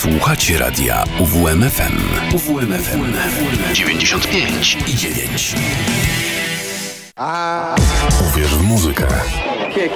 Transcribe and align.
Słuchacie 0.00 0.58
radia 0.58 1.04
UWMFM. 1.18 1.98
UWMFM 2.34 3.12
95 3.72 4.78
i 4.86 4.96
9. 4.96 5.54
Uwierz 8.30 8.54
w 8.54 8.62
muzykę. 8.62 9.06
Ej, 9.76 9.90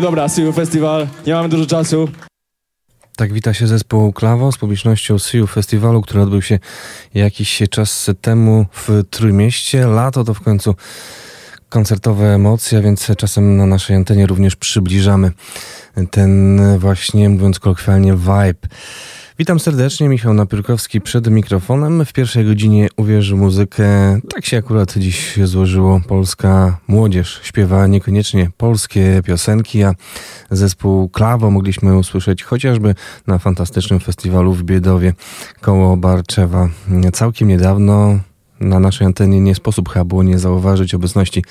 dobra, 0.00 0.28
Siu 0.28 0.52
Festival, 0.52 1.08
nie 1.26 1.34
mamy 1.34 1.48
dużo 1.48 1.66
czasu. 1.66 2.08
Tak 3.16 3.32
wita 3.32 3.54
się 3.54 3.66
zespół 3.66 4.12
Klawo 4.12 4.52
z 4.52 4.58
publicznością 4.58 5.18
Siu 5.18 5.46
Festiwalu, 5.46 6.02
który 6.02 6.20
odbył 6.20 6.42
się 6.42 6.58
jakiś 7.14 7.62
czas 7.70 8.10
temu 8.20 8.66
w 8.72 9.02
Trójmieście. 9.10 9.86
Lato 9.86 10.24
to 10.24 10.34
w 10.34 10.40
końcu 10.40 10.74
koncertowe 11.68 12.34
emocje, 12.34 12.82
więc 12.82 13.06
czasem 13.16 13.56
na 13.56 13.66
naszej 13.66 13.96
antenie 13.96 14.26
również 14.26 14.56
przybliżamy 14.56 15.32
ten 16.10 16.60
właśnie, 16.78 17.28
mówiąc 17.28 17.58
kolokwialnie, 17.58 18.14
vibe. 18.14 18.68
Witam 19.40 19.60
serdecznie, 19.60 20.08
Michał 20.08 20.34
Napierkowski 20.34 21.00
przed 21.00 21.30
mikrofonem. 21.30 22.04
W 22.04 22.12
pierwszej 22.12 22.44
godzinie 22.44 22.88
uwierzy 22.96 23.36
muzykę. 23.36 24.20
Tak 24.34 24.44
się 24.44 24.56
akurat 24.56 24.98
dziś 24.98 25.38
złożyło. 25.44 26.00
Polska 26.08 26.78
młodzież 26.88 27.40
śpiewa 27.42 27.86
niekoniecznie 27.86 28.50
polskie 28.56 29.20
piosenki, 29.24 29.82
a 29.82 29.94
zespół 30.50 31.08
Klawo 31.08 31.50
mogliśmy 31.50 31.98
usłyszeć 31.98 32.42
chociażby 32.42 32.94
na 33.26 33.38
fantastycznym 33.38 34.00
festiwalu 34.00 34.52
w 34.52 34.62
Biedowie 34.62 35.14
koło 35.60 35.96
Barczewa. 35.96 36.68
Całkiem 37.12 37.48
niedawno 37.48 38.18
na 38.60 38.80
naszej 38.80 39.06
antenie 39.06 39.40
nie 39.40 39.54
sposób 39.54 39.88
chyba 39.88 40.04
było 40.04 40.22
nie 40.22 40.38
zauważyć 40.38 40.94
obecności 40.94 41.44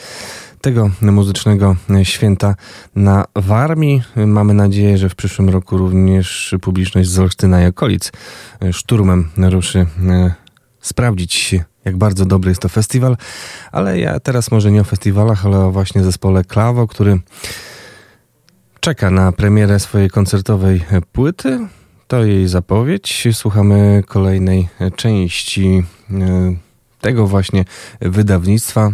tego 0.62 0.90
muzycznego 1.02 1.76
święta 2.04 2.56
na 2.96 3.26
Warmii. 3.36 4.04
Mamy 4.16 4.54
nadzieję, 4.54 4.98
że 4.98 5.10
w 5.10 5.16
przyszłym 5.16 5.50
roku 5.50 5.78
również 5.78 6.56
publiczność 6.62 7.10
z 7.10 7.20
Olsztyna 7.20 7.64
i 7.64 7.66
okolic 7.66 8.12
szturmem 8.72 9.30
ruszy 9.38 9.86
e, 10.10 10.34
sprawdzić 10.82 11.56
jak 11.86 11.98
bardzo 11.98 12.26
dobry 12.26 12.52
jest 12.52 12.62
to 12.62 12.70
festiwal, 12.70 13.18
ale 13.72 14.00
ja 14.00 14.20
teraz 14.20 14.52
może 14.52 14.72
nie 14.72 14.82
o 14.82 14.84
festiwalach, 14.84 15.46
ale 15.46 15.58
o 15.58 15.72
właśnie 15.72 16.04
zespole 16.04 16.44
Klawo, 16.44 16.88
który 16.88 17.20
czeka 18.80 19.10
na 19.10 19.32
premierę 19.32 19.80
swojej 19.80 20.10
koncertowej 20.10 20.84
płyty. 21.12 21.60
To 22.08 22.24
jej 22.24 22.48
zapowiedź. 22.48 23.28
Słuchamy 23.34 24.04
kolejnej 24.08 24.68
części 24.96 25.84
e, 26.12 26.56
tego 27.02 27.28
właśnie 27.28 27.66
wydawnictwa. 28.02 28.92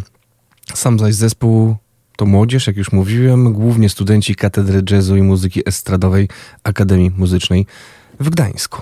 Sam 0.73 0.99
zaś 0.99 1.15
zespół 1.15 1.75
to 2.17 2.25
młodzież, 2.25 2.67
jak 2.67 2.77
już 2.77 2.91
mówiłem, 2.91 3.53
głównie 3.53 3.89
studenci 3.89 4.35
Katedry 4.35 4.81
Jazzu 4.91 5.15
i 5.15 5.21
Muzyki 5.21 5.61
Estradowej 5.65 6.29
Akademii 6.63 7.11
Muzycznej 7.17 7.65
w 8.19 8.29
Gdańsku. 8.29 8.81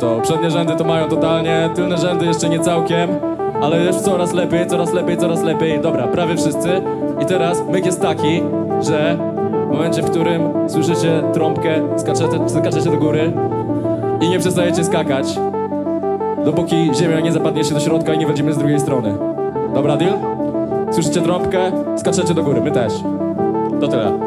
To. 0.00 0.20
Przednie 0.22 0.50
rzędy 0.50 0.76
to 0.76 0.84
mają 0.84 1.08
totalnie, 1.08 1.70
tylne 1.74 1.98
rzędy 1.98 2.26
jeszcze 2.26 2.48
nie 2.48 2.60
całkiem, 2.60 3.10
ale 3.62 3.84
już 3.84 3.96
coraz 3.96 4.32
lepiej, 4.32 4.66
coraz 4.66 4.92
lepiej, 4.92 5.16
coraz 5.16 5.42
lepiej. 5.42 5.80
Dobra, 5.80 6.06
prawie 6.06 6.36
wszyscy. 6.36 6.82
I 7.22 7.26
teraz 7.26 7.62
myk 7.68 7.86
jest 7.86 8.02
taki, 8.02 8.42
że 8.80 9.16
w 9.68 9.72
momencie, 9.72 10.02
w 10.02 10.10
którym 10.10 10.68
słyszycie 10.68 11.22
trąbkę, 11.32 11.82
skaczecie, 11.96 12.48
skaczecie 12.48 12.90
do 12.90 12.96
góry 12.96 13.32
i 14.20 14.28
nie 14.28 14.38
przestajecie 14.38 14.84
skakać, 14.84 15.38
dopóki 16.44 16.90
ziemia 16.94 17.20
nie 17.20 17.32
zapadnie 17.32 17.64
się 17.64 17.74
do 17.74 17.80
środka 17.80 18.14
i 18.14 18.18
nie 18.18 18.26
wejdziemy 18.26 18.52
z 18.52 18.58
drugiej 18.58 18.80
strony. 18.80 19.14
Dobra, 19.74 19.96
deal? 19.96 20.14
Słyszycie 20.90 21.20
trąbkę, 21.20 21.72
skaczecie 21.96 22.34
do 22.34 22.42
góry, 22.42 22.60
my 22.60 22.70
też. 22.70 22.92
To 23.80 23.88
tyle. 23.88 24.23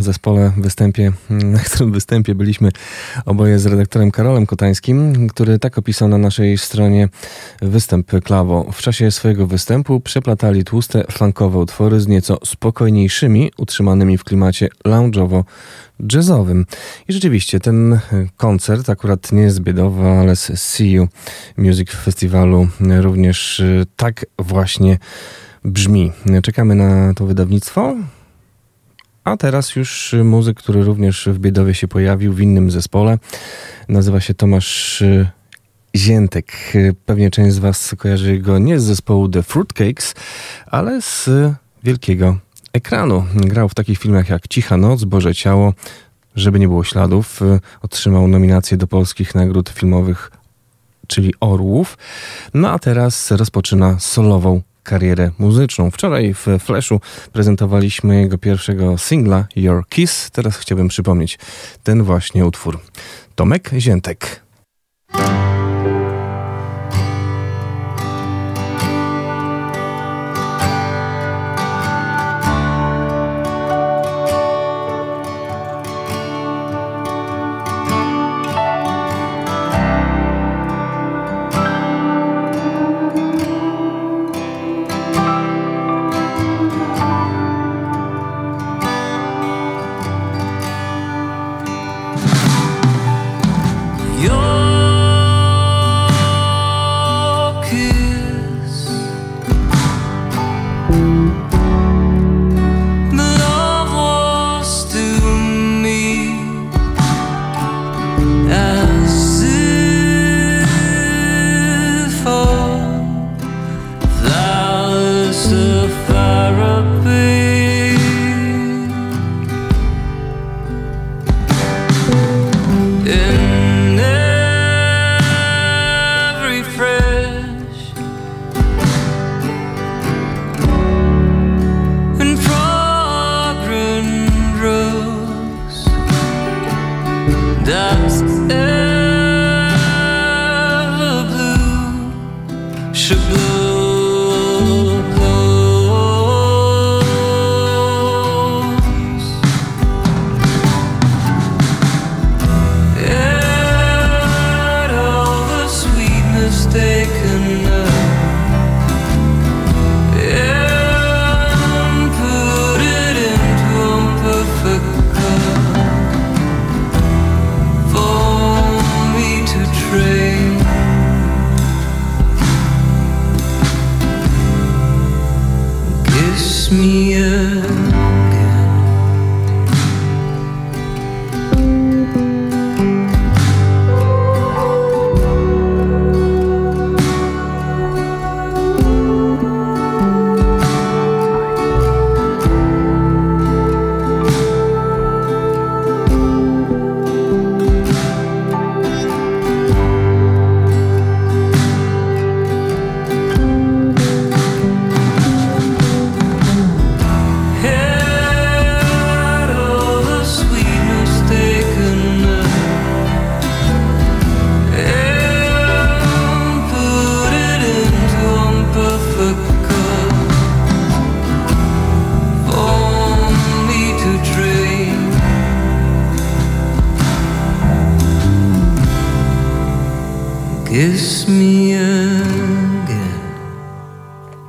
Zespole 0.00 0.52
występie, 0.56 1.12
mm, 1.30 1.52
na 1.52 1.58
którym 1.58 1.92
występie 1.92 2.34
byliśmy 2.34 2.70
oboje 3.26 3.58
z 3.58 3.66
redaktorem 3.66 4.10
Karolem 4.10 4.46
Kotańskim, 4.46 5.28
który 5.28 5.58
tak 5.58 5.78
opisał 5.78 6.08
na 6.08 6.18
naszej 6.18 6.58
stronie 6.58 7.08
występ 7.62 8.10
Klawo. 8.24 8.72
W 8.72 8.82
czasie 8.82 9.10
swojego 9.10 9.46
występu 9.46 10.00
przeplatali 10.00 10.64
tłuste, 10.64 11.04
flankowe 11.10 11.58
utwory 11.58 12.00
z 12.00 12.06
nieco 12.06 12.38
spokojniejszymi, 12.44 13.52
utrzymanymi 13.56 14.18
w 14.18 14.24
klimacie 14.24 14.68
lounge'owo 14.84 15.44
jazzowym. 16.12 16.66
I 17.08 17.12
rzeczywiście 17.12 17.60
ten 17.60 18.00
koncert, 18.36 18.90
akurat 18.90 19.32
nie 19.32 19.50
z 19.50 19.60
Biedowa, 19.60 20.20
ale 20.20 20.36
z 20.36 20.80
You 20.80 21.08
Music 21.56 21.90
Festiwalu 21.90 22.68
również 23.00 23.62
tak 23.96 24.26
właśnie 24.38 24.98
brzmi. 25.64 26.12
Czekamy 26.42 26.74
na 26.74 27.14
to 27.14 27.26
wydawnictwo. 27.26 27.94
A 29.28 29.36
teraz 29.36 29.76
już 29.76 30.14
muzyk, 30.24 30.58
który 30.58 30.84
również 30.84 31.28
w 31.32 31.38
Biedowie 31.38 31.74
się 31.74 31.88
pojawił 31.88 32.32
w 32.32 32.40
innym 32.40 32.70
zespole. 32.70 33.18
Nazywa 33.88 34.20
się 34.20 34.34
Tomasz 34.34 35.02
y, 35.02 35.30
Ziętek. 35.96 36.52
Pewnie 37.06 37.30
część 37.30 37.54
z 37.54 37.58
Was 37.58 37.94
kojarzy 37.98 38.38
go 38.38 38.58
nie 38.58 38.80
z 38.80 38.82
zespołu 38.82 39.28
The 39.28 39.42
Fruitcakes, 39.42 40.14
ale 40.66 41.02
z 41.02 41.30
wielkiego 41.84 42.38
ekranu. 42.72 43.24
Grał 43.34 43.68
w 43.68 43.74
takich 43.74 43.98
filmach 43.98 44.28
jak 44.28 44.48
Cicha 44.48 44.76
Noc, 44.76 45.04
Boże 45.04 45.34
Ciało, 45.34 45.74
żeby 46.36 46.58
nie 46.58 46.68
było 46.68 46.84
śladów. 46.84 47.42
Y, 47.42 47.60
otrzymał 47.82 48.28
nominację 48.28 48.76
do 48.76 48.86
polskich 48.86 49.34
nagród 49.34 49.68
filmowych, 49.68 50.30
czyli 51.06 51.34
Orłów. 51.40 51.98
No 52.54 52.70
a 52.70 52.78
teraz 52.78 53.30
rozpoczyna 53.30 53.98
solową 53.98 54.62
karierę 54.88 55.30
muzyczną. 55.38 55.90
Wczoraj 55.90 56.34
w 56.34 56.46
Flashu 56.58 57.00
prezentowaliśmy 57.32 58.20
jego 58.20 58.38
pierwszego 58.38 58.98
singla 58.98 59.46
Your 59.56 59.86
Kiss. 59.88 60.30
Teraz 60.30 60.56
chciałbym 60.56 60.88
przypomnieć 60.88 61.38
ten 61.82 62.02
właśnie 62.02 62.46
utwór. 62.46 62.80
Tomek 63.34 63.70
Ziętek. 63.78 64.42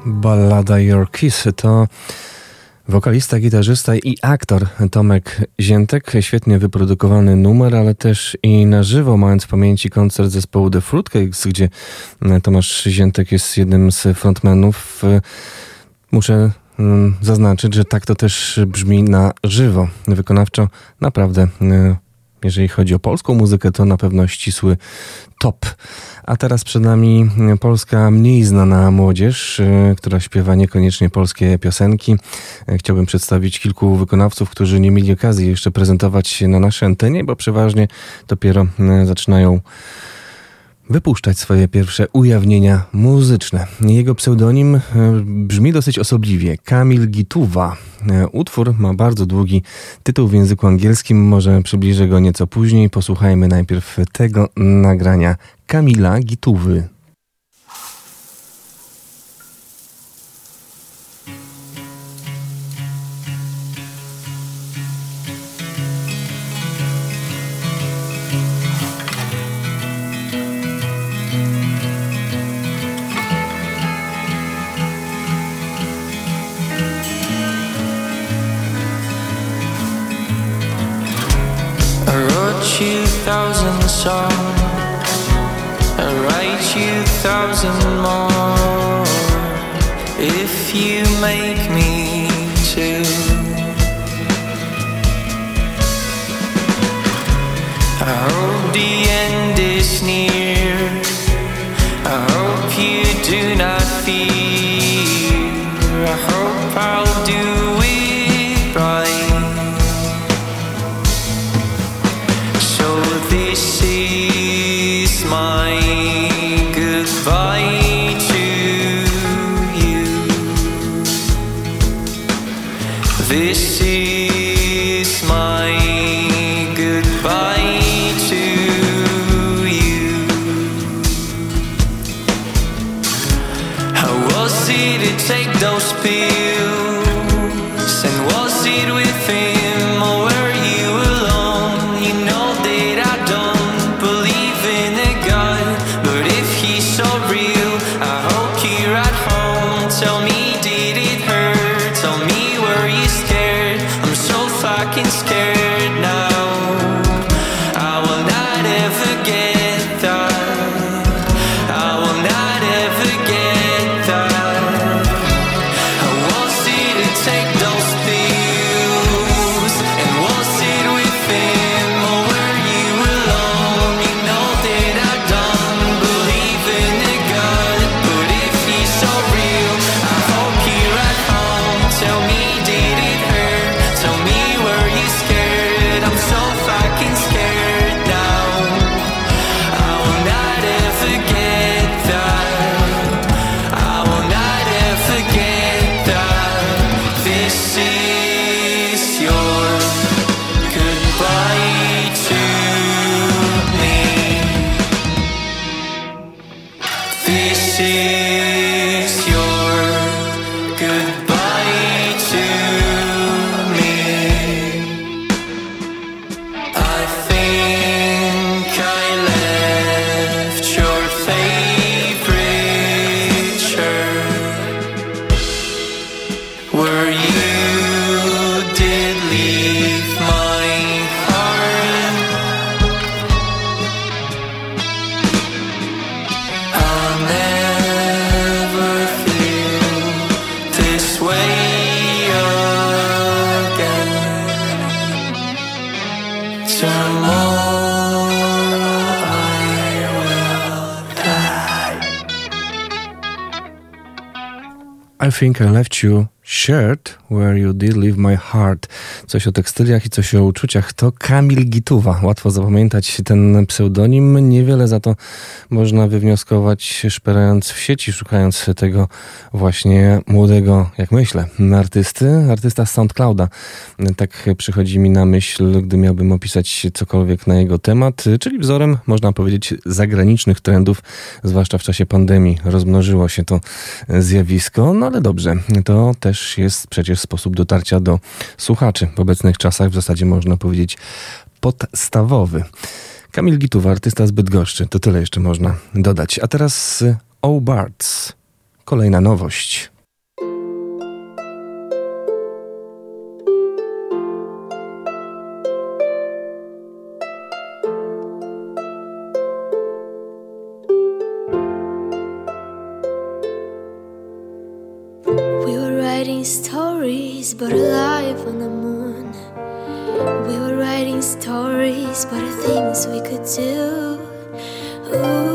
Ballada 0.05 0.79
Your 0.79 1.11
Kiss 1.11 1.47
to 1.55 1.87
wokalista, 2.87 3.39
gitarzysta 3.39 3.95
i 3.95 4.17
aktor 4.21 4.67
Tomek 4.91 5.41
Ziętek. 5.59 6.11
Świetnie 6.19 6.59
wyprodukowany 6.59 7.35
numer, 7.35 7.75
ale 7.75 7.95
też 7.95 8.37
i 8.43 8.65
na 8.65 8.83
żywo, 8.83 9.17
mając 9.17 9.43
w 9.43 9.47
pamięci 9.47 9.89
koncert 9.89 10.29
zespołu 10.29 10.69
The 10.69 10.81
Fruitcakes, 10.81 11.47
gdzie 11.47 11.69
Tomasz 12.43 12.83
Ziętek 12.83 13.31
jest 13.31 13.57
jednym 13.57 13.91
z 13.91 14.17
frontmenów. 14.17 15.03
Muszę 16.11 16.51
mm, 16.79 17.15
zaznaczyć, 17.21 17.73
że 17.73 17.85
tak 17.85 18.05
to 18.05 18.15
też 18.15 18.59
brzmi 18.67 19.03
na 19.03 19.31
żywo. 19.43 19.87
Wykonawczo 20.07 20.67
naprawdę 21.01 21.47
jeżeli 22.43 22.67
chodzi 22.67 22.93
o 22.93 22.99
polską 22.99 23.33
muzykę, 23.33 23.71
to 23.71 23.85
na 23.85 23.97
pewno 23.97 24.27
ścisły 24.27 24.77
top. 25.39 25.65
A 26.23 26.37
teraz 26.37 26.63
przed 26.63 26.83
nami 26.83 27.29
polska 27.59 28.11
mniej 28.11 28.43
znana 28.43 28.91
młodzież, 28.91 29.59
y, 29.59 29.95
która 29.97 30.19
śpiewa 30.19 30.55
niekoniecznie 30.55 31.09
polskie 31.09 31.59
piosenki. 31.59 32.17
Y, 32.71 32.77
chciałbym 32.77 33.05
przedstawić 33.05 33.59
kilku 33.59 33.95
wykonawców, 33.95 34.49
którzy 34.49 34.79
nie 34.79 34.91
mieli 34.91 35.13
okazji 35.13 35.47
jeszcze 35.47 35.71
prezentować 35.71 36.27
się 36.27 36.47
na 36.47 36.59
naszej 36.59 36.85
antenie, 36.85 37.23
bo 37.23 37.35
przeważnie 37.35 37.87
dopiero 38.27 38.67
y, 39.01 39.05
zaczynają 39.05 39.59
wypuszczać 40.89 41.39
swoje 41.39 41.67
pierwsze 41.67 42.07
ujawnienia 42.13 42.85
muzyczne. 42.93 43.67
Jego 43.81 44.15
pseudonim 44.15 44.75
e, 44.75 44.81
brzmi 45.25 45.73
dosyć 45.73 45.99
osobliwie 45.99 46.57
Kamil 46.57 47.09
Gituwa. 47.09 47.77
E, 48.09 48.27
utwór 48.27 48.73
ma 48.79 48.93
bardzo 48.93 49.25
długi 49.25 49.63
tytuł 50.03 50.27
w 50.27 50.33
języku 50.33 50.67
angielskim, 50.67 51.27
może 51.27 51.61
przybliżę 51.61 52.07
go 52.07 52.19
nieco 52.19 52.47
później. 52.47 52.89
Posłuchajmy 52.89 53.47
najpierw 53.47 53.97
tego 54.11 54.49
nagrania 54.57 55.35
Kamila 55.67 56.19
Gituwy. 56.19 56.87
need 100.09 100.38
think 255.29 255.61
I 255.61 255.69
left 255.69 256.03
you 256.03 256.29
shirt 256.41 257.15
where 257.27 257.55
you 257.55 257.73
did 257.73 257.95
leave 257.95 258.17
my 258.17 258.35
heart. 258.35 258.87
Coś 259.29 259.47
o 259.47 259.51
tekstyliach 259.51 260.05
i 260.05 260.09
coś 260.09 260.35
o 260.35 260.43
uczuciach. 260.43 260.93
To 260.93 261.11
Kamil 261.11 261.65
Gituwa. 261.65 262.19
Łatwo 262.23 262.51
zapamiętać 262.51 263.21
ten 263.25 263.65
pseudonim. 263.65 264.49
Niewiele 264.49 264.87
za 264.87 264.99
to 264.99 265.15
można 265.69 266.07
wywnioskować, 266.07 267.05
szperając 267.09 267.69
w 267.69 267.79
sieci, 267.79 268.13
szukając 268.13 268.65
tego 268.75 269.07
właśnie 269.53 270.21
młodego, 270.27 270.89
jak 270.97 271.11
myślę, 271.11 271.47
artysty. 271.77 272.51
Artysta 272.51 272.85
z 272.85 272.91
SoundClouda. 272.91 273.47
Tak 274.15 274.45
przychodzi 274.57 274.99
mi 274.99 275.09
na 275.09 275.25
myśl, 275.25 275.81
gdy 275.81 275.97
miałbym 275.97 276.31
opisać 276.31 276.87
cokolwiek 276.93 277.47
na 277.47 277.55
jego 277.55 277.77
temat, 277.77 278.23
czyli 278.39 278.59
wzorem, 278.59 278.97
można 279.07 279.33
powiedzieć, 279.33 279.73
zagranicznych 279.85 280.61
trendów, 280.61 281.01
zwłaszcza 281.43 281.77
w 281.77 281.83
czasie 281.83 282.05
pandemii. 282.05 282.57
Rozmnożyło 282.63 283.29
się 283.29 283.45
to 283.45 283.59
zjawisko, 284.19 284.93
no 284.93 285.05
ale 285.05 285.21
dobrze, 285.21 285.55
to 285.85 286.15
też 286.19 286.57
jest 286.57 286.87
przecież 286.87 287.19
sposób 287.19 287.55
dotarcia 287.55 287.99
do 287.99 288.19
słuchaczy. 288.57 289.07
W 289.19 289.21
obecnych 289.21 289.57
czasach 289.57 289.89
w 289.89 289.93
zasadzie 289.93 290.25
można 290.25 290.57
powiedzieć 290.57 290.97
podstawowy. 291.59 292.63
Kamil 293.31 293.57
Gituwa, 293.57 293.91
artysta 293.91 294.27
z 294.27 294.31
Bydgoszczy. 294.31 294.87
To 294.87 294.99
tyle 294.99 295.19
jeszcze 295.19 295.39
można 295.39 295.75
dodać. 295.95 296.39
A 296.39 296.47
teraz 296.47 297.03
O 297.41 297.61
Bards. 297.61 298.33
Kolejna 298.85 299.21
nowość. 299.21 299.91
but 317.59 317.73
alive 317.73 318.47
on 318.47 318.59
the 318.59 318.78
stories, 321.21 322.25
but 322.25 322.39
the 322.39 322.51
things 322.63 323.07
we 323.07 323.21
could 323.21 323.45
do. 323.55 324.19
Ooh, 325.13 325.48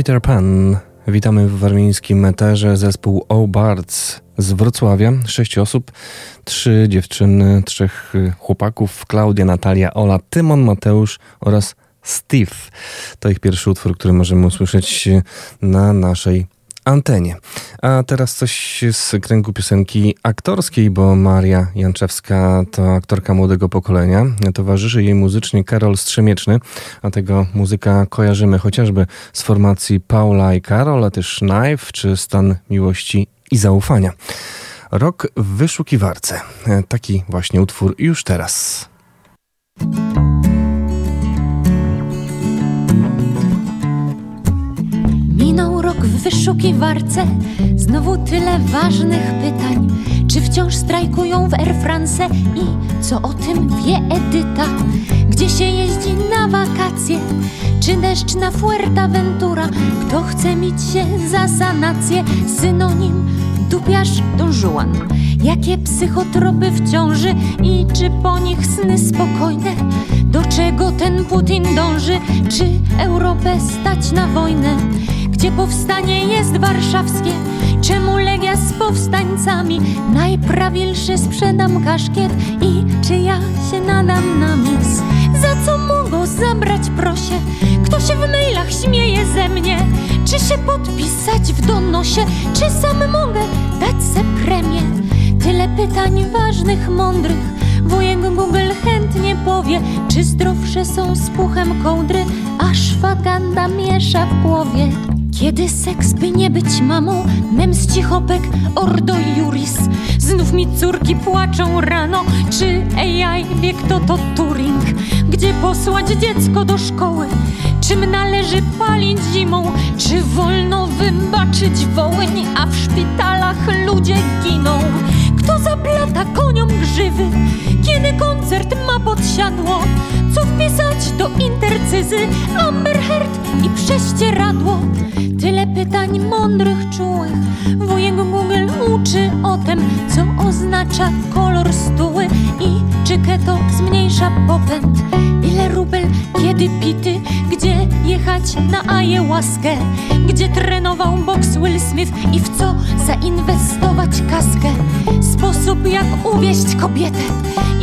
Peter 0.00 0.22
Pan. 0.22 0.76
Witamy 1.08 1.48
w 1.48 1.58
warmińskim 1.58 2.24
eterze 2.24 2.76
zespół 2.76 3.24
O-Bards 3.28 4.20
z 4.38 4.52
Wrocławia. 4.52 5.12
Sześć 5.26 5.58
osób, 5.58 5.92
trzy 6.44 6.86
dziewczyny, 6.88 7.62
trzech 7.66 8.14
y, 8.14 8.32
chłopaków, 8.38 9.06
Klaudia, 9.06 9.44
Natalia, 9.44 9.94
Ola, 9.94 10.18
Tymon, 10.30 10.60
Mateusz 10.60 11.18
oraz 11.40 11.74
Steve. 12.02 12.54
To 13.18 13.30
ich 13.30 13.40
pierwszy 13.40 13.70
utwór, 13.70 13.98
który 13.98 14.14
możemy 14.14 14.46
usłyszeć 14.46 15.08
y, 15.08 15.22
na 15.62 15.92
naszej 15.92 16.46
antenie. 16.84 17.36
A 17.82 18.02
teraz 18.02 18.34
coś 18.34 18.84
z 18.92 19.14
kręgu 19.22 19.52
piosenki 19.52 20.16
aktorskiej, 20.22 20.90
bo 20.90 21.16
Maria 21.16 21.66
Janczewska 21.74 22.62
to 22.70 22.94
aktorka 22.94 23.34
młodego 23.34 23.68
pokolenia. 23.68 24.26
Towarzyszy 24.54 25.02
jej 25.02 25.14
muzycznie 25.14 25.64
Karol 25.64 25.96
Strzemieczny, 25.96 26.58
a 27.02 27.10
tego 27.10 27.46
muzyka 27.54 28.06
kojarzymy 28.06 28.58
chociażby 28.58 29.06
z 29.32 29.42
formacji 29.42 30.00
Paula 30.00 30.54
i 30.54 30.60
Karol, 30.60 31.04
a 31.04 31.10
też 31.10 31.38
Knife 31.38 31.92
czy 31.92 32.16
Stan 32.16 32.56
Miłości 32.70 33.26
i 33.50 33.56
Zaufania. 33.56 34.12
Rok 34.90 35.26
w 35.36 35.46
wyszukiwarce. 35.56 36.40
Taki 36.88 37.24
właśnie 37.28 37.62
utwór 37.62 37.94
już 37.98 38.24
teraz. 38.24 38.88
Wyszukiwarce, 46.22 47.26
znowu 47.76 48.16
tyle 48.16 48.58
ważnych 48.58 49.32
pytań. 49.42 49.88
Czy 50.28 50.40
wciąż 50.40 50.74
strajkują 50.74 51.48
w 51.48 51.54
Air 51.54 51.74
France 51.74 52.28
i 52.54 53.00
co 53.02 53.22
o 53.22 53.32
tym 53.32 53.68
wie 53.68 53.96
Edyta? 53.96 54.66
Gdzie 55.30 55.48
się 55.48 55.64
jeździ 55.64 56.14
na 56.30 56.48
wakacje? 56.48 57.18
Czy 57.80 57.96
deszcz 57.96 58.34
na 58.34 58.50
Fuerteventura? 58.50 59.68
Kto 60.00 60.22
chce 60.22 60.56
mieć 60.56 60.82
się 60.92 61.06
za 61.30 61.48
sanację? 61.48 62.24
Synonim 62.60 63.26
dupiarz 63.70 64.22
Don 64.38 64.52
Juan. 64.62 64.92
Jakie 65.42 65.78
psychotropy 65.78 66.70
w 66.70 66.92
ciąży 66.92 67.34
i 67.62 67.86
czy 67.92 68.10
po 68.22 68.38
nich 68.38 68.66
sny 68.66 68.98
spokojne? 68.98 69.70
Do 70.24 70.42
czego 70.42 70.92
ten 70.92 71.24
Putin 71.24 71.74
dąży? 71.76 72.18
Czy 72.50 72.64
Europę 72.98 73.60
stać 73.60 74.12
na 74.12 74.26
wojnę? 74.26 74.76
Gdzie 75.40 75.52
powstanie 75.52 76.24
jest 76.24 76.56
warszawskie? 76.56 77.32
Czemu 77.82 78.16
Legia 78.16 78.56
z 78.56 78.72
powstańcami? 78.72 79.80
Najprawilszy 80.12 81.18
sprzedam 81.18 81.84
kaszkiet 81.84 82.32
i 82.62 82.84
czy 83.06 83.16
ja 83.16 83.40
się 83.70 83.80
nadam 83.80 84.40
na 84.40 84.56
mis? 84.56 85.02
Za 85.42 85.66
co 85.66 85.78
mogą 85.78 86.26
zabrać 86.26 86.90
prosie? 86.96 87.40
Kto 87.84 88.00
się 88.00 88.14
w 88.14 88.30
mailach 88.30 88.72
śmieje 88.72 89.26
ze 89.26 89.48
mnie? 89.48 89.78
Czy 90.24 90.38
się 90.38 90.58
podpisać 90.58 91.52
w 91.52 91.66
donosie? 91.66 92.26
Czy 92.54 92.70
sam 92.70 93.10
mogę 93.10 93.40
dać 93.80 94.02
se 94.02 94.44
premię? 94.44 94.82
Tyle 95.42 95.68
pytań 95.68 96.24
ważnych, 96.32 96.88
mądrych 96.88 97.40
Wujek 97.84 98.20
Google 98.20 98.74
chętnie 98.84 99.36
powie 99.44 99.80
Czy 100.08 100.24
zdrowsze 100.24 100.84
są 100.84 101.16
z 101.16 101.30
puchem 101.30 101.82
kołdry 101.82 102.24
A 102.58 102.74
szwaganda 102.74 103.68
miesza 103.68 104.26
w 104.26 104.42
głowie 104.42 104.88
kiedy 105.32 105.68
seks 105.68 106.12
by 106.12 106.30
nie 106.30 106.50
być 106.50 106.80
mamą, 106.80 107.24
mem 107.52 107.74
z 107.74 107.94
cichopek, 107.94 108.42
ordo 108.74 109.14
juris. 109.38 109.78
Znów 110.18 110.52
mi 110.52 110.76
córki 110.76 111.16
płaczą 111.16 111.80
rano, 111.80 112.24
czy 112.50 112.82
AI 112.96 113.44
wie 113.60 113.72
kto 113.72 114.00
to 114.00 114.18
Turing? 114.36 114.82
Gdzie 115.30 115.52
posłać 115.62 116.06
dziecko 116.08 116.64
do 116.64 116.78
szkoły? 116.78 117.26
Czym 117.80 118.10
należy 118.10 118.62
palić 118.78 119.18
zimą? 119.32 119.72
Czy 119.98 120.22
wolno 120.22 120.86
wybaczyć 120.86 121.86
wołyń, 121.86 122.46
a 122.56 122.66
w 122.66 122.76
szpitalach 122.76 123.86
ludzie 123.86 124.16
giną? 124.44 124.78
Kto 125.42 125.58
zaplata 125.58 126.24
koniom 126.24 126.68
grzywy? 126.68 127.24
Kiedy 127.86 128.12
koncert 128.18 128.74
ma 128.86 129.00
podsiadło? 129.00 129.80
Co 130.34 130.40
wpisać 130.40 131.12
do 131.18 131.30
intercyzy? 131.44 132.16
Amber 132.58 132.98
Heard 132.98 133.38
i 133.64 133.70
prześcieradło? 133.70 134.78
Tyle 135.40 135.66
pytań 135.66 136.20
mądrych, 136.20 136.78
czułych 136.96 137.32
Wujek 137.78 138.16
Google 138.16 138.92
uczy 138.94 139.30
o 139.42 139.56
tym, 139.58 139.80
co 140.08 140.48
oznacza 140.48 141.10
kolor 141.34 141.72
stuły 141.72 142.26
I 142.60 142.80
czy 143.04 143.18
keto 143.18 143.58
zmniejsza 143.76 144.30
popęd 144.48 144.98
Ile 145.42 145.68
rubel, 145.68 146.04
kiedy 146.38 146.68
pity 146.80 147.20
Gdzie 147.50 147.76
jechać 148.04 148.42
na 148.70 148.94
ayahuaskę 148.96 149.76
Gdzie 150.28 150.48
trenował 150.48 151.16
boks 151.16 151.56
Will 151.56 151.80
Smith 151.80 152.12
I 152.32 152.40
w 152.40 152.58
co 152.58 152.74
zainwestować 153.06 154.10
kaskę 154.30 154.74
Sposób 155.70 155.92
jak 155.92 156.34
uwieść 156.34 156.76
kobietę. 156.80 157.18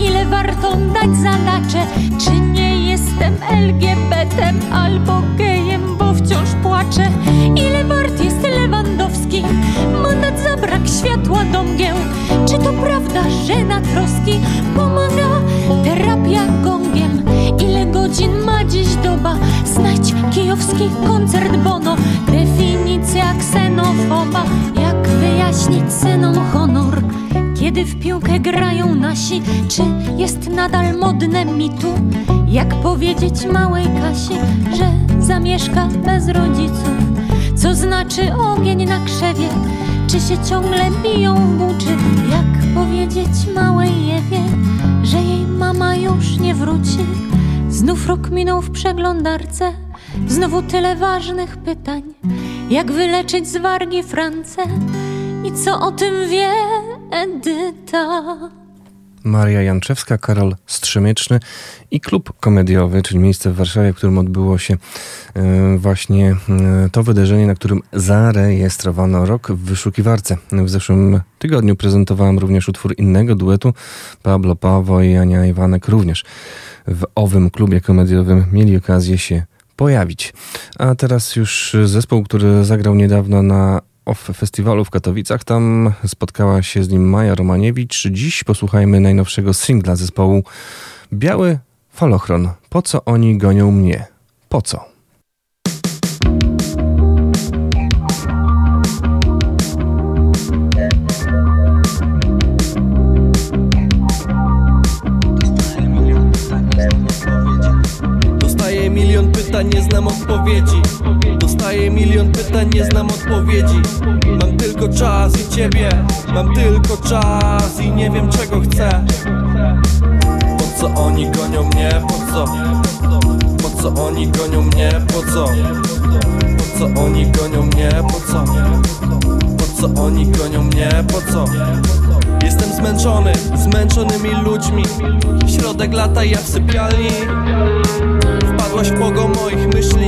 Ile 0.08 0.26
warto 0.26 0.76
dać 0.76 1.18
za 1.24 1.38
nacze 1.38 1.86
Czy 2.20 2.40
nie 2.40 2.90
jestem 2.90 3.34
LGBT 3.50 4.54
albo 4.72 5.22
gejem, 5.38 5.98
bo 5.98 6.14
wciąż 6.14 6.50
płaczę. 6.64 7.12
Ile 7.56 7.84
wart 7.84 8.24
jest 8.24 8.42
Lewandowski? 8.44 9.44
Mandat 10.04 10.40
za 10.40 10.58
brak 10.58 10.88
światła 10.88 11.44
do 11.44 11.64
mgieł. 11.64 11.96
Czy 12.48 12.58
to 12.58 12.74
prawda, 12.74 13.24
że 13.46 13.66
na 13.66 13.82
troski 13.82 14.40
Pomaga 14.76 15.42
terapia 15.84 16.42
gongiem 16.64 17.24
Ile 17.60 17.86
godzin 17.86 18.40
ma 18.40 18.66
dziś 18.66 18.96
doba? 18.96 19.36
Znajdź 19.66 20.14
kijowski 20.32 20.90
koncert 21.08 21.58
Bono. 21.58 21.96
Definicja 22.26 23.34
ksenofoba. 23.40 24.44
Jak 24.82 25.08
wyjaśnić 25.08 25.94
synom 25.94 26.36
honor 26.54 26.97
kiedy 27.78 27.90
w 27.90 28.00
piłkę 28.00 28.40
grają 28.40 28.96
nasi, 28.96 29.42
czy 29.68 29.82
jest 30.18 30.50
nadal 30.50 30.98
modne 30.98 31.46
mitu? 31.46 31.88
Jak 32.48 32.76
powiedzieć 32.76 33.46
małej 33.54 33.86
Kasi, 33.86 34.34
że 34.78 34.92
zamieszka 35.20 35.88
bez 36.06 36.30
rodziców? 36.30 36.98
Co 37.56 37.76
znaczy 37.76 38.34
ogień 38.34 38.86
na 38.86 39.06
krzewie? 39.06 39.50
Czy 40.08 40.20
się 40.20 40.46
ciągle 40.50 40.92
biją 41.04 41.36
w 41.36 41.58
buczy? 41.58 41.98
Jak 42.30 42.76
powiedzieć 42.76 43.56
małej 43.56 44.12
Ewie, 44.12 44.42
że 45.04 45.18
jej 45.18 45.48
mama 45.48 45.96
już 45.96 46.38
nie 46.38 46.56
wróci? 46.56 47.06
Znów 47.70 48.08
rok 48.08 48.30
minął 48.30 48.62
w 48.62 48.72
przeglądarce, 48.72 49.74
znowu 50.28 50.62
tyle 50.62 50.96
ważnych 50.96 51.58
pytań. 51.58 52.04
Jak 52.70 52.92
wyleczyć 52.92 53.48
z 53.48 53.58
wargi 53.58 54.04
France? 54.04 54.62
I 55.44 55.52
co 55.52 55.80
o 55.80 55.92
tym 55.92 56.30
wie 56.30 56.50
Edyta? 57.12 58.38
Maria 59.24 59.62
Janczewska, 59.62 60.18
Karol 60.18 60.56
Strzemieczny 60.66 61.40
i 61.92 62.02
klub 62.02 62.34
komediowy, 62.40 63.02
czyli 63.02 63.20
miejsce 63.20 63.52
w 63.52 63.56
Warszawie, 63.56 63.94
w 63.94 63.96
którym 63.96 64.18
odbyło 64.18 64.58
się 64.58 64.78
e, 65.34 65.78
właśnie 65.78 66.36
e, 66.50 66.90
to 66.92 67.04
wydarzenie, 67.04 67.48
na 67.48 67.56
którym 67.56 67.82
zarejestrowano 67.94 69.26
rok 69.26 69.52
w 69.52 69.58
wyszukiwarce. 69.58 70.38
W 70.52 70.70
zeszłym 70.70 71.22
tygodniu 71.40 71.76
prezentowałem 71.76 72.40
również 72.40 72.70
utwór 72.70 72.96
innego 72.98 73.36
duetu, 73.36 73.74
Pablo 74.24 74.56
Pawo 74.56 75.02
i 75.02 75.16
Ania 75.16 75.46
Iwanek 75.46 75.88
również 75.88 76.26
w 76.88 77.04
owym 77.16 77.50
klubie 77.50 77.82
komediowym 77.82 78.46
mieli 78.52 78.78
okazję 78.78 79.18
się 79.18 79.44
pojawić. 79.76 80.34
A 80.80 80.96
teraz 80.96 81.36
już 81.36 81.76
zespół, 81.86 82.24
który 82.24 82.66
zagrał 82.66 82.96
niedawno 82.96 83.44
na 83.44 83.82
OFF 84.08 84.38
Festiwalu 84.38 84.86
w 84.86 84.90
Katowicach. 84.90 85.44
Tam 85.44 85.94
spotkała 86.08 86.64
się 86.64 86.84
z 86.84 86.90
nim 86.90 87.10
Maja 87.10 87.36
Romaniewicz. 87.36 88.08
Dziś 88.08 88.44
posłuchajmy 88.44 89.00
najnowszego 89.00 89.54
singla 89.54 89.96
zespołu 89.96 90.44
Biały 91.14 91.60
Falochron. 91.90 92.50
Po 92.70 92.82
co 92.82 93.06
oni 93.06 93.38
gonią 93.38 93.72
mnie? 93.72 94.06
Po 94.50 94.62
co? 94.62 94.86
Nie 109.74 109.82
znam 109.82 110.08
odpowiedzi 110.08 110.82
Dostaję 111.48 111.92
milion 111.92 112.32
pytań, 112.32 112.70
nie 112.74 112.86
znam 112.86 113.08
odpowiedzi 113.08 113.82
Mam 114.42 114.58
tylko 114.58 114.88
czas 114.88 115.34
i 115.42 115.56
ciebie 115.56 115.90
Mam 116.34 116.56
tylko 116.56 116.98
czas 117.10 117.80
i 117.80 117.92
nie 117.92 118.12
wiem 118.12 118.30
czego 118.30 118.62
chcę 118.62 119.06
Po 120.58 120.80
co 120.80 121.02
oni 121.02 121.32
gonią 121.32 121.64
mnie, 121.64 121.90
po 122.08 122.34
co? 122.34 122.46
Po 123.64 123.82
co 123.82 124.06
oni 124.06 124.28
gonią 124.28 124.62
mnie, 124.62 124.92
po 125.08 125.34
co? 125.34 125.46
Po 126.58 126.80
co 126.80 127.02
oni 127.02 127.32
gonią 127.32 127.64
mnie, 127.64 127.90
po 128.02 128.32
co? 128.32 128.44
Po 129.58 129.82
co 129.82 130.02
oni 130.04 130.32
gonią 130.32 130.64
mnie, 130.64 130.90
po 131.08 131.32
co? 131.32 131.46
Jestem 132.44 132.74
zmęczony, 132.74 133.34
zmęczonymi 133.56 134.30
ludźmi 134.44 134.84
Środek 135.48 135.94
lata 135.94 136.24
ja 136.24 136.38
w 136.38 136.48
sypialni 136.48 137.10
Wpadłaś 138.54 138.90
w 138.90 139.00
pogo 139.00 139.28
moich 139.28 139.68
myśli 139.68 140.08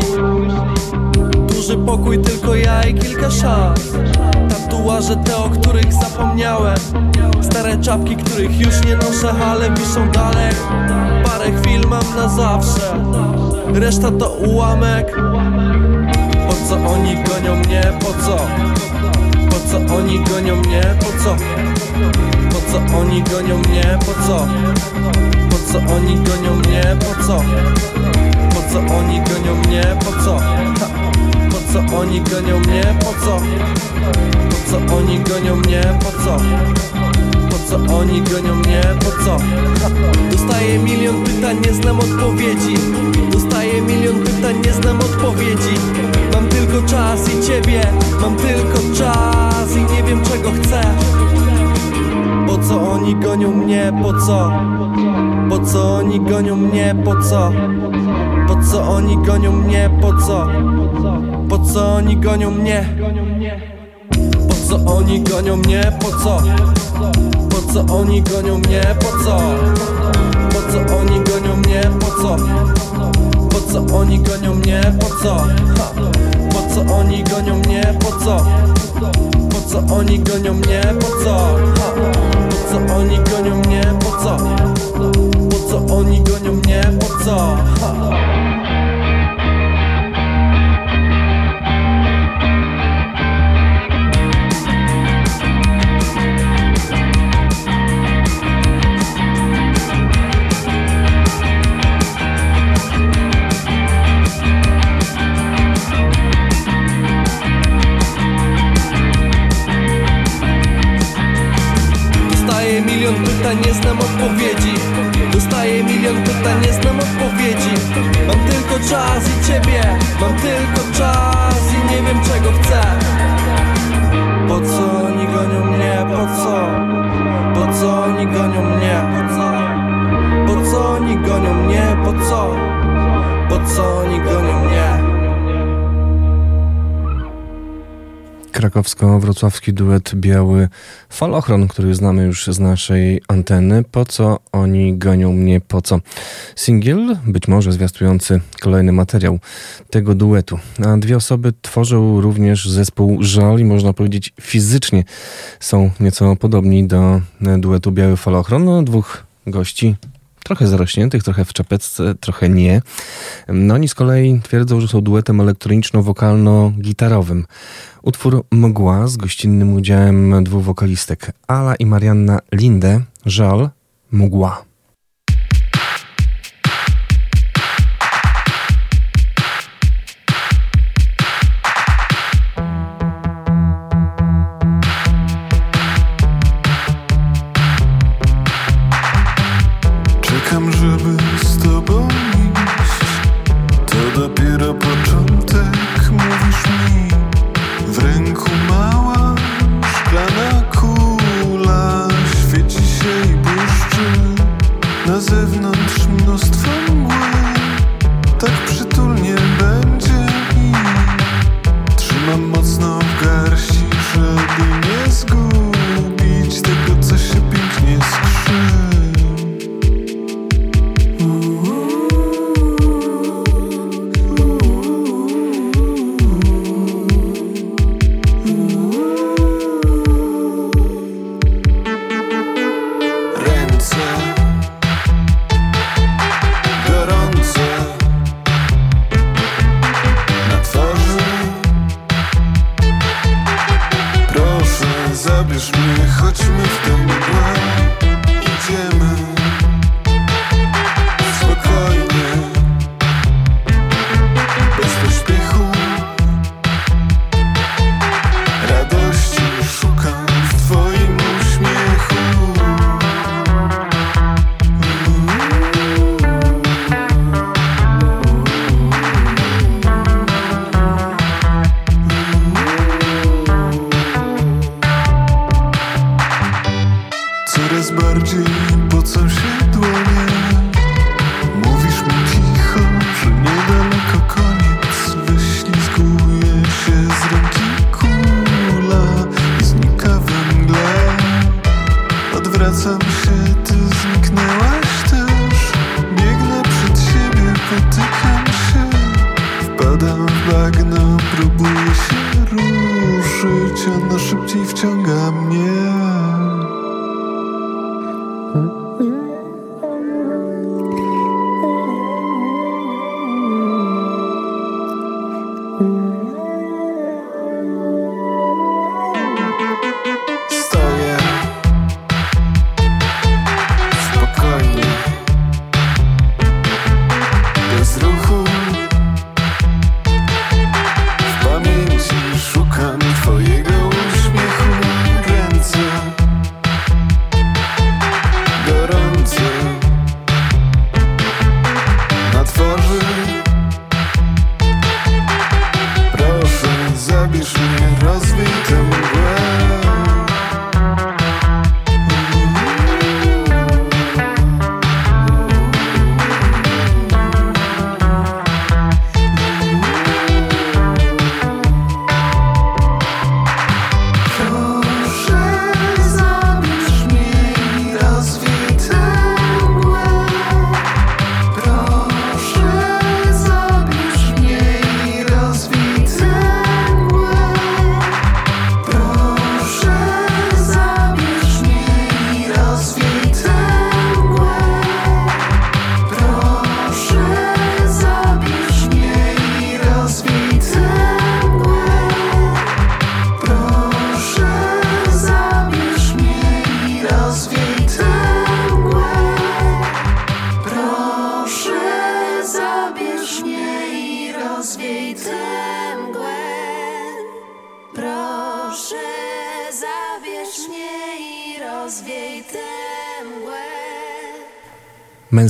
Duży 1.70 1.86
pokój, 1.86 2.20
tylko 2.20 2.56
ja 2.56 2.84
i 2.84 2.94
kilka 2.94 3.32
szans 3.32 3.82
Tatuaże 4.50 5.16
te, 5.16 5.38
o 5.38 5.50
których 5.50 5.94
zapomniałem 5.94 6.78
Stare 7.42 7.78
czapki, 7.78 8.16
których 8.16 8.60
już 8.60 8.86
nie 8.86 8.96
noszę, 8.96 9.30
ale 9.46 9.72
wiszą 9.72 10.12
dalej 10.12 10.52
Parę 11.26 11.52
chwil 11.52 11.82
mam 11.90 12.16
na 12.16 12.28
zawsze 12.28 12.82
Reszta 13.74 14.12
to 14.12 14.30
ułamek 14.30 15.16
Po 16.48 16.54
co 16.70 16.76
oni 16.76 17.16
gonią 17.16 17.56
mnie, 17.56 17.82
po 18.00 18.06
co? 18.06 18.38
Po 19.50 19.56
co 19.70 19.96
oni 19.96 20.20
gonią 20.24 20.56
mnie, 20.56 20.82
po 21.00 21.24
co? 21.24 21.36
Po 22.50 22.72
co 22.72 22.98
oni 22.98 23.24
gonią 23.24 23.58
mnie, 23.58 23.98
po 24.00 24.28
co? 24.28 24.48
Po 25.50 25.72
co 25.72 25.94
oni 25.96 26.16
gonią 26.16 26.56
mnie, 26.56 26.84
po 27.00 27.24
co? 27.24 27.44
Po 28.50 28.74
co 28.74 28.96
oni 28.96 29.22
gonią 29.22 29.56
mnie, 29.68 29.84
po 30.00 30.24
co? 30.24 30.40
Ha. 30.80 31.10
Co 31.74 31.98
oni 31.98 32.22
gonią 32.22 32.60
mnie, 32.60 32.84
po 33.00 33.26
co? 33.26 33.38
Po 34.50 34.72
co 34.72 34.96
oni 34.96 35.20
gonią 35.20 35.56
mnie, 35.56 35.82
po 36.00 36.12
co? 36.12 36.38
Po 37.50 37.58
co 37.70 37.96
oni 37.96 38.22
gonią 38.22 38.56
mnie, 38.56 38.82
po 39.00 39.24
co? 39.26 39.38
Dostaję 40.32 40.80
milion 40.80 41.24
pytań, 41.24 41.58
nie 41.66 41.74
znam 41.74 42.00
odpowiedzi 42.00 42.74
Dostaję 43.32 43.82
milion 43.82 44.24
pytań, 44.24 44.56
nie 44.66 44.74
znam 44.74 45.00
odpowiedzi 45.00 45.74
Mam 46.34 46.48
tylko 46.48 46.88
czas 46.88 47.20
i 47.34 47.48
ciebie 47.48 47.82
Mam 48.22 48.36
tylko 48.36 48.96
czas 48.98 49.76
i 49.76 49.94
nie 49.94 50.04
wiem 50.04 50.22
czego 50.24 50.52
chcę 50.52 50.82
Po 52.48 52.58
co 52.58 52.92
oni 52.92 53.16
gonią 53.16 53.52
mnie, 53.52 53.94
po 54.02 54.14
co? 54.14 54.52
Po 55.50 55.60
co 55.60 55.96
oni 55.96 56.22
gonią 56.22 56.56
mnie, 56.56 56.96
po 57.06 57.24
co? 57.24 57.52
Po 58.48 58.56
co 58.72 58.90
oni 58.90 59.18
gonią 59.18 59.52
mnie, 59.52 59.90
po 60.02 60.14
co? 60.14 60.48
Po 61.60 61.66
co 61.66 61.94
oni 61.96 62.18
gonią 62.18 62.52
mnie? 62.52 62.86
Po 64.50 64.56
co 64.56 64.96
oni 64.96 65.22
gonią 65.24 65.56
mnie, 65.58 65.92
po 66.00 66.08
co? 66.24 66.38
Po 67.50 67.74
co 67.74 67.96
oni 67.96 68.22
gonią 68.22 68.58
mnie, 68.58 68.82
po 69.00 69.24
co? 69.24 69.40
Po 70.50 70.72
co 70.72 70.98
oni 70.98 71.20
gonią 71.20 71.56
mnie, 71.58 71.82
po 72.00 72.06
co? 72.22 72.38
Po 73.50 73.60
co 73.72 73.98
oni 73.98 74.20
gonią 74.20 74.56
mnie, 74.56 74.82
po 75.00 75.06
co? 75.24 75.48
Po 76.50 76.74
co 76.74 76.96
oni 76.96 77.24
gonią 77.24 77.56
mnie, 77.56 77.82
po 78.00 78.26
co? 78.26 78.38
Po 79.50 79.62
co 79.70 79.96
oni 79.96 80.20
gonią 80.20 80.54
mnie, 80.54 80.82
po 81.00 81.24
co? 81.24 81.56
Po 82.50 82.72
co 82.72 82.96
oni 82.96 83.20
gonią 83.20 83.56
mnie, 83.56 83.82
po 84.00 84.24
co? 84.24 84.38
Po 85.50 85.70
co 85.70 85.96
oni 85.96 86.22
gonią 86.24 86.54
mnie, 86.54 86.82
po 87.00 87.26
co? 87.26 87.58
Ha. 87.82 88.39
Krakowsko-wrocławski 138.80 139.74
duet 139.74 140.16
Biały 140.16 140.70
Falochron, 141.10 141.68
który 141.68 141.96
znamy 141.96 142.24
już 142.24 142.48
z 142.48 142.60
naszej 142.60 143.22
anteny. 143.28 143.84
Po 143.84 144.06
co 144.06 144.40
oni 144.52 144.98
gonią 144.98 145.34
mnie, 145.34 145.62
po 145.62 145.82
co? 145.82 146.00
Singiel, 146.56 147.18
być 147.26 147.48
może 147.48 147.72
zwiastujący 147.72 148.42
kolejny 148.60 148.92
materiał 148.92 149.40
tego 149.90 150.16
duetu. 150.16 150.60
A 150.86 150.98
dwie 150.98 151.18
osoby 151.18 151.54
tworzą 151.62 152.22
również 152.22 152.70
zespół 152.70 153.24
Żal 153.24 153.60
i 153.60 153.66
można 153.66 153.94
powiedzieć 153.94 154.34
fizycznie 154.42 155.04
są 155.60 155.92
nieco 156.00 156.36
podobni 156.36 156.88
do 156.88 157.22
duetu 157.58 157.92
Biały 157.92 158.18
Falochron. 158.18 158.66
No, 158.66 158.84
dwóch 158.84 159.24
gości 159.48 159.96
trochę 160.50 160.68
zarośniętych, 160.68 161.24
trochę 161.24 161.46
w 161.46 161.54
czapeczce, 161.54 162.16
trochę 162.16 162.50
nie. 162.50 162.82
No 163.48 163.74
oni 163.74 163.88
z 163.88 163.96
kolei 163.96 164.42
twierdzą, 164.44 164.82
że 164.82 164.88
są 164.88 165.02
duetem 165.02 165.38
elektroniczno-wokalno-gitarowym. 165.38 167.44
Utwór 168.02 168.46
Mgła 168.52 169.08
z 169.08 169.18
gościnnym 169.18 169.74
udziałem 169.74 170.44
dwóch 170.44 170.64
wokalistek 170.64 171.32
Ala 171.48 171.76
i 171.76 171.86
Marianna 171.86 172.40
Linde, 172.52 173.02
Żal, 173.26 173.70
Mgła. 174.12 174.69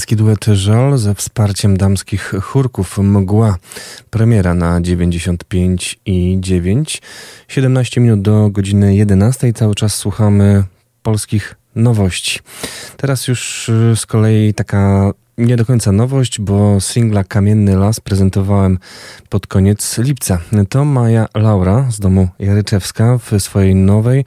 Męski 0.10 0.24
duet 0.24 0.46
Żal 0.46 0.98
ze 0.98 1.16
wsparciem 1.16 1.78
damskich 1.78 2.34
chórków 2.42 2.98
Mgła. 2.98 3.58
Premiera 4.10 4.54
na 4.54 4.82
95 4.82 6.00
i 6.06 6.38
9. 6.40 7.02
17 7.48 8.02
minut 8.02 8.22
do 8.22 8.50
godziny 8.50 8.96
11. 8.96 9.54
Cały 9.54 9.76
czas 9.76 9.96
słuchamy 9.96 10.64
polskich 11.04 11.56
nowości. 11.76 12.40
Teraz 12.98 13.28
już 13.28 13.70
y, 13.70 13.96
z 13.96 14.06
kolei 14.06 14.54
taka 14.54 15.12
nie 15.40 15.56
do 15.56 15.66
końca 15.66 15.92
nowość, 15.92 16.42
bo 16.42 16.82
singla 16.82 17.24
Kamienny 17.24 17.76
Las 17.76 18.00
prezentowałem 18.00 18.78
pod 19.30 19.48
koniec 19.48 19.98
lipca. 19.98 20.40
To 20.70 20.86
Maja 20.86 21.28
Laura 21.36 21.92
z 21.92 22.00
domu 22.00 22.28
Jaryczewska 22.40 23.18
w 23.18 23.32
swojej 23.40 23.76
nowej, 23.76 24.26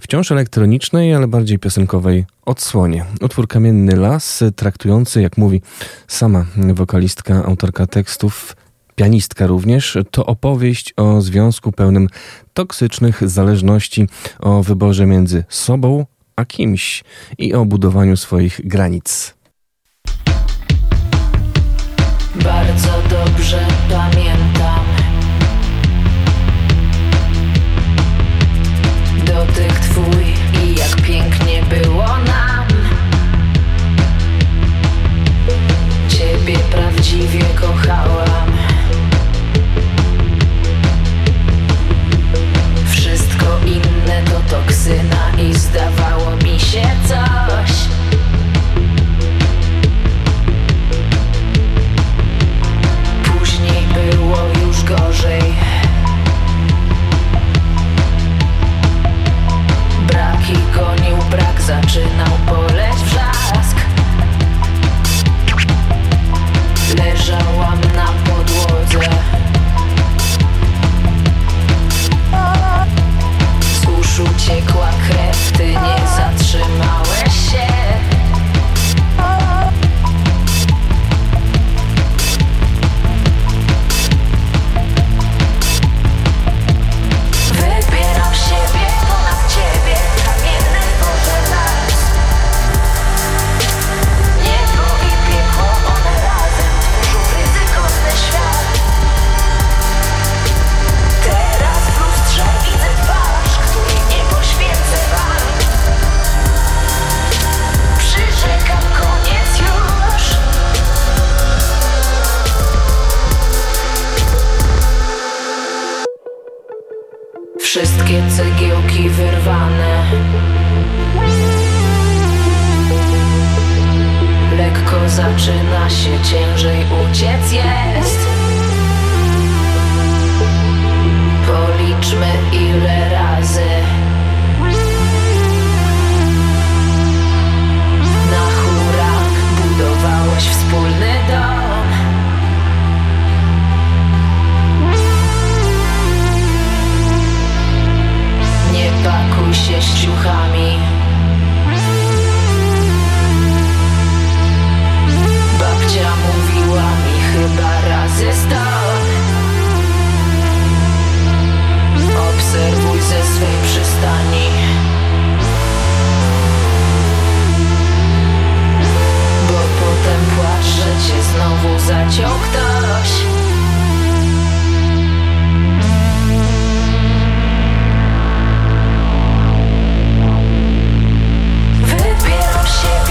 wciąż 0.00 0.32
elektronicznej, 0.32 1.14
ale 1.14 1.28
bardziej 1.28 1.58
piosenkowej 1.58 2.24
odsłonie. 2.44 3.04
Utwór 3.20 3.48
Kamienny 3.48 3.96
Las, 3.96 4.44
traktujący, 4.56 5.22
jak 5.22 5.36
mówi 5.36 5.62
sama 6.08 6.46
wokalistka, 6.74 7.44
autorka 7.44 7.86
tekstów, 7.86 8.56
pianistka 8.94 9.46
również, 9.46 9.98
to 10.10 10.26
opowieść 10.26 10.94
o 10.96 11.20
związku 11.20 11.72
pełnym 11.72 12.08
toksycznych 12.54 13.28
zależności, 13.28 14.08
o 14.40 14.62
wyborze 14.62 15.06
między 15.06 15.44
sobą 15.48 16.06
a 16.36 16.44
kimś 16.44 17.04
i 17.38 17.54
o 17.54 17.64
budowaniu 17.64 18.16
swoich 18.16 18.60
granic. 18.64 19.37
Bardzo 22.44 23.02
dobrze 23.10 23.66
pamiętam. 23.90 24.84
Dotyk 29.24 29.78
twój 29.78 30.34
i 30.62 30.74
jak 30.74 31.02
pięknie 31.02 31.62
było 31.62 32.06
nam. 32.06 32.66
Ciebie 36.08 36.58
prawdziwie 36.58 37.44
kochałam. 37.60 38.52
Wszystko 42.90 43.46
inne 43.66 44.22
to 44.22 44.56
toksyna 44.56 45.30
i 45.38 45.54
zdawało 45.54 46.36
mi 46.36 46.60
się 46.60 46.82
coś 47.08 47.77
gorzej. 54.88 55.54
Braki 60.06 60.52
gonił 60.74 61.16
brak, 61.30 61.60
zaczynał 61.60 62.32
poleć 62.46 62.94
wrzask. 62.94 63.76
Leżałam 66.98 67.80
na 67.96 68.06
podłodze. 68.24 69.10
Z 73.82 73.86
uszu 74.00 74.24
ciekła 74.46 74.88
krew, 75.08 75.52
ty 75.52 75.66
nie 75.66 76.06
zatrzymałeś 76.16 77.50
się 77.52 77.77
Wszystkie 118.08 118.30
cegiełki 118.36 119.10
wyrwane. 119.10 120.02
Lekko 124.56 125.08
zaczyna 125.08 125.90
się 125.90 126.10
ciężej 126.30 126.86
uciec 127.04 127.52
jest. 127.52 128.18
Policzmy 131.46 132.32
ile 132.52 133.10
razy. 133.10 133.66
Na 138.30 138.44
hura 138.60 139.12
budowałeś 139.56 140.48
wspólny 140.48 141.14
dom 141.28 141.57
się 149.58 149.82
ściuchami 149.82 150.78
Babcia 155.58 156.10
mówiła 156.26 156.82
mi 156.82 157.20
chyba 157.32 157.88
razy 157.88 158.32
stop 158.32 158.88
Obserwuj 162.30 163.00
ze 163.00 163.24
swej 163.24 163.56
przystani. 163.64 164.48
Bo 169.48 169.60
potem 169.80 170.20
płacz, 170.36 170.66
że 170.66 170.84
cię 170.84 171.22
znowu 171.22 171.78
zaciął 171.78 172.34
ktoś. 172.38 173.37
shit. 182.80 183.07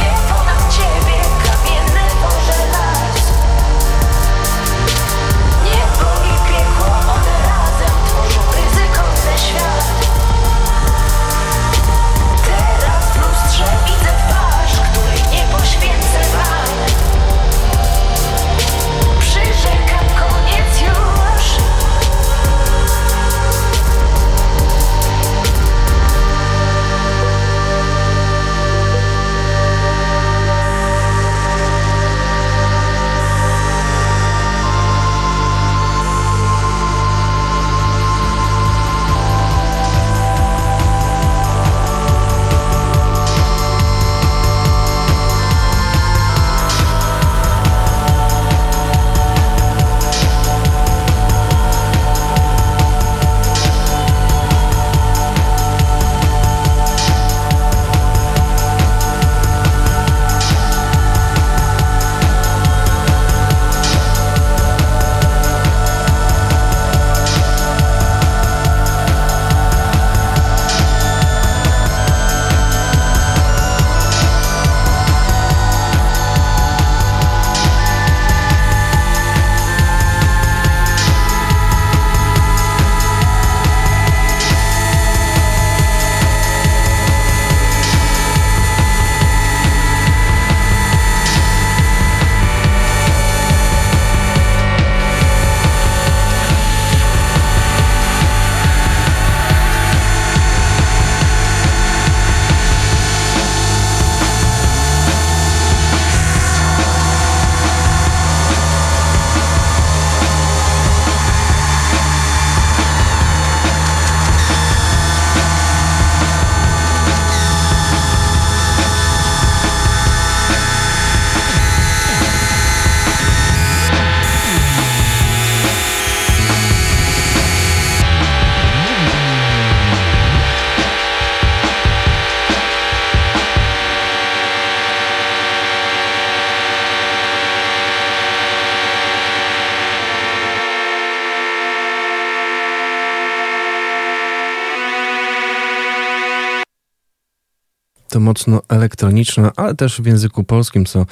To 148.10 148.20
mocno 148.20 148.62
elektroniczne, 148.70 149.52
ale 149.56 149.76
też 149.76 150.02
w 150.02 150.06
języku 150.06 150.44
polskim, 150.44 150.86
co 150.86 151.06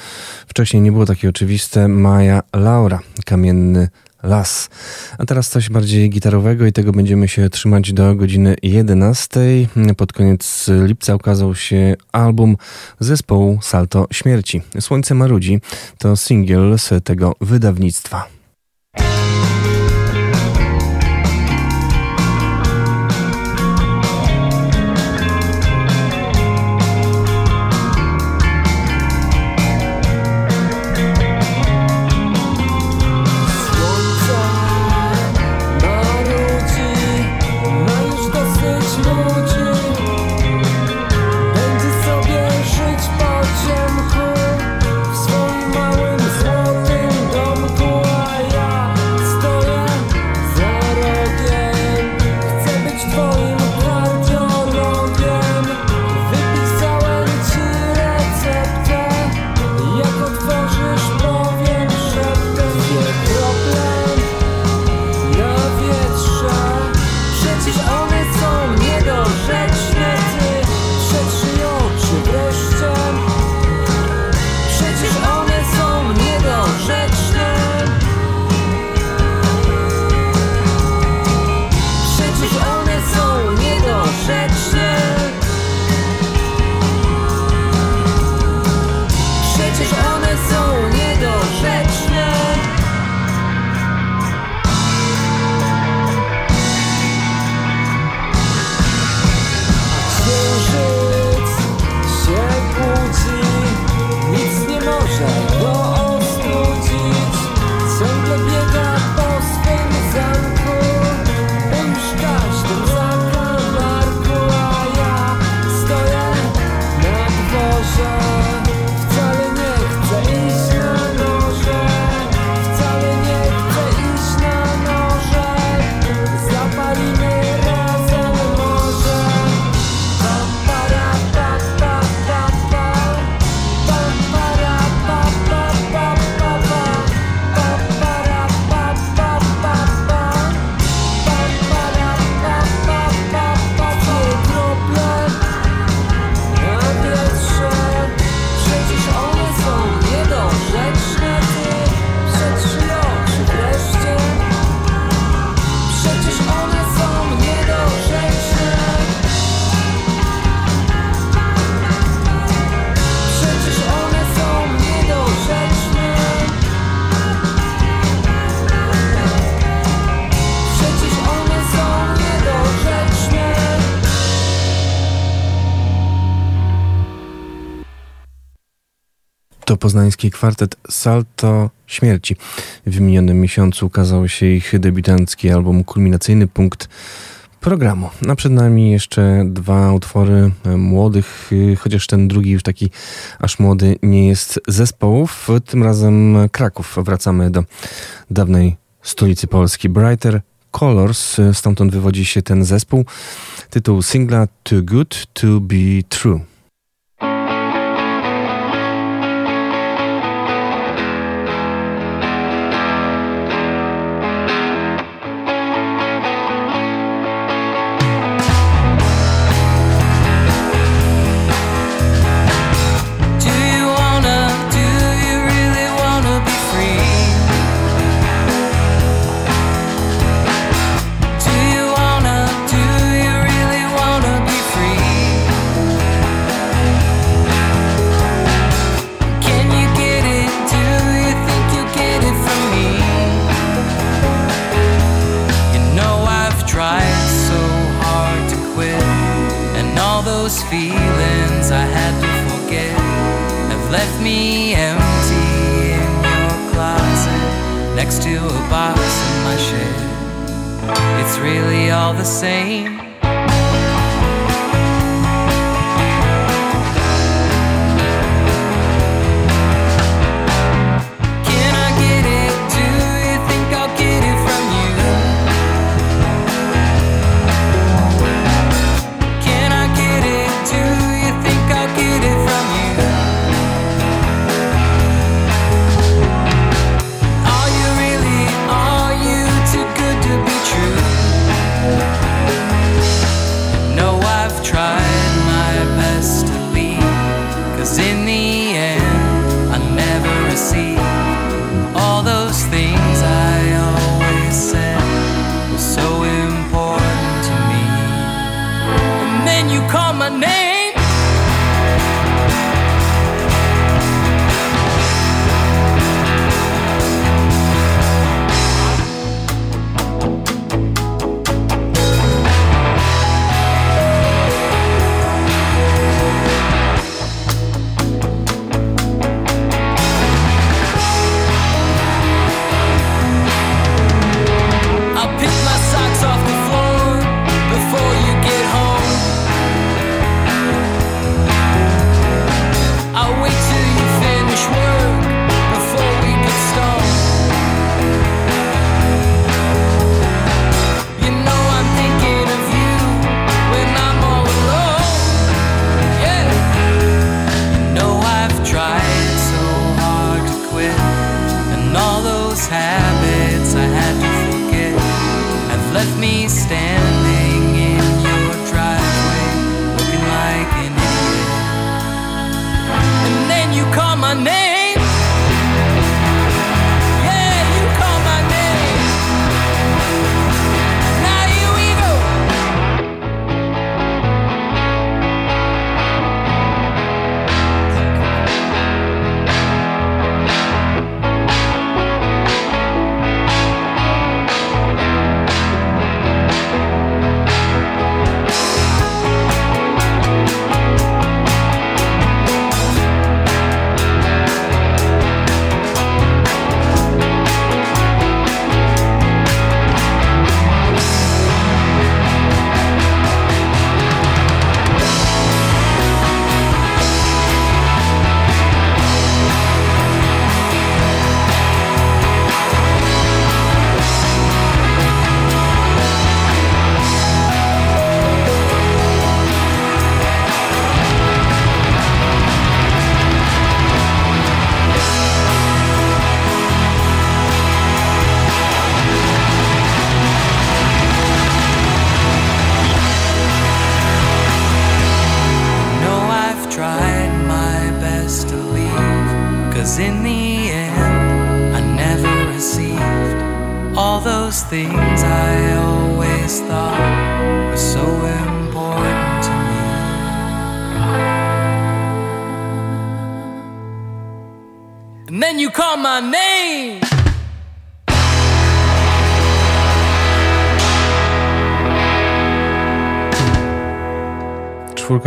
wcześniej 0.46 0.82
nie 0.82 0.92
było 0.92 1.06
takie 1.06 1.28
oczywiste. 1.28 1.88
Maja 1.88 2.42
Laura, 2.54 3.00
Kamienny 3.24 3.88
Las. 4.22 4.68
A 5.18 5.26
teraz 5.26 5.48
coś 5.48 5.70
bardziej 5.70 6.10
gitarowego 6.10 6.66
i 6.66 6.72
tego 6.72 6.92
będziemy 6.92 7.28
się 7.28 7.50
trzymać 7.50 7.92
do 7.92 8.14
godziny 8.14 8.56
11. 8.62 9.40
Pod 9.96 10.12
koniec 10.12 10.70
lipca 10.86 11.14
ukazał 11.14 11.54
się 11.54 11.96
album 12.12 12.56
zespołu 13.00 13.58
Salto 13.62 14.06
Śmierci. 14.12 14.62
Słońce 14.80 15.14
Marudzi 15.14 15.60
to 15.98 16.16
singiel 16.16 16.78
z 16.78 17.04
tego 17.04 17.34
wydawnictwa. 17.40 18.36
Poznański 179.86 180.30
kwartet 180.30 180.76
Salto 180.90 181.70
Śmierci. 181.86 182.36
W 182.86 183.00
minionym 183.00 183.40
miesiącu 183.40 183.86
ukazał 183.86 184.28
się 184.28 184.46
ich 184.46 184.78
debiutancki 184.78 185.50
album 185.50 185.84
Kulminacyjny 185.84 186.48
Punkt 186.48 186.88
programu. 187.60 188.10
A 188.28 188.34
przed 188.34 188.52
nami 188.52 188.90
jeszcze 188.90 189.44
dwa 189.46 189.92
utwory 189.92 190.50
młodych, 190.76 191.50
chociaż 191.78 192.06
ten 192.06 192.28
drugi 192.28 192.50
już 192.50 192.62
taki 192.62 192.90
aż 193.38 193.58
młody 193.58 193.96
nie 194.02 194.28
jest 194.28 194.60
zespołów. 194.68 195.48
Tym 195.66 195.82
razem 195.82 196.36
Kraków. 196.52 196.96
Wracamy 197.04 197.50
do 197.50 197.64
dawnej 198.30 198.76
stolicy 199.02 199.46
Polski. 199.46 199.88
Brighter 199.88 200.40
Colors, 200.70 201.36
stamtąd 201.52 201.92
wywodzi 201.92 202.24
się 202.24 202.42
ten 202.42 202.64
zespół. 202.64 203.04
Tytuł 203.70 204.02
singla 204.02 204.46
Too 204.62 204.82
Good 204.82 205.26
to 205.32 205.46
Be 205.60 206.02
True. 206.08 206.55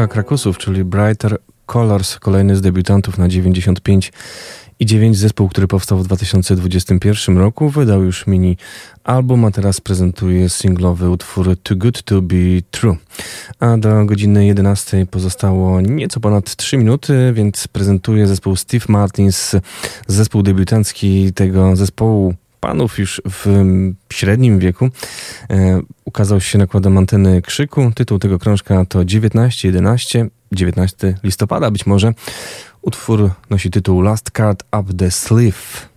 Krakusów, 0.08 0.58
czyli 0.58 0.84
Brighter 0.84 1.38
Colors, 1.66 2.20
kolejny 2.20 2.56
z 2.56 2.62
debiutantów 2.62 3.18
na 3.18 3.28
95 3.28 4.12
i 4.80 4.86
9 4.86 5.18
zespół, 5.18 5.50
który 5.50 5.68
powstał 5.68 5.98
w 5.98 6.04
2021 6.04 7.38
roku, 7.38 7.70
wydał 7.70 8.04
już 8.04 8.28
mini 8.28 8.58
album, 9.04 9.46
a 9.46 9.52
teraz 9.52 9.82
prezentuje 9.82 10.50
singlowy 10.50 11.10
utwór 11.10 11.58
Too 11.64 11.78
Good 11.78 12.04
To 12.04 12.22
Be 12.22 12.36
True. 12.72 12.98
A 13.60 13.78
do 13.78 14.06
godziny 14.06 14.46
11 14.46 15.06
pozostało 15.06 15.82
nieco 15.82 16.20
ponad 16.20 16.56
3 16.56 16.78
minuty, 16.78 17.34
więc 17.34 17.68
prezentuje 17.68 18.28
zespół 18.28 18.56
Steve 18.56 18.86
Martins, 18.90 19.56
zespół 20.08 20.44
debiutancki 20.44 21.34
tego 21.34 21.76
zespołu 21.76 22.34
panów 22.60 23.00
już 23.00 23.22
w 23.30 23.48
mm, 23.48 23.96
średnim 24.14 24.60
wieku. 24.60 24.90
E, 25.50 25.82
ukazał 26.06 26.42
się 26.42 26.58
nakładem 26.58 26.98
anteny 26.98 27.42
Krzyku. 27.42 27.92
Tytuł 27.96 28.20
tego 28.20 28.40
krążka 28.40 28.86
to 28.86 29.06
1911, 29.06 30.30
19 30.52 31.16
listopada 31.24 31.72
być 31.72 31.86
może. 31.86 32.14
Utwór 32.82 33.32
nosi 33.50 33.72
tytuł 33.72 34.02
Last 34.02 34.32
Card 34.32 34.64
Up 34.80 34.94
the 34.94 35.12
Sleeve. 35.12 35.90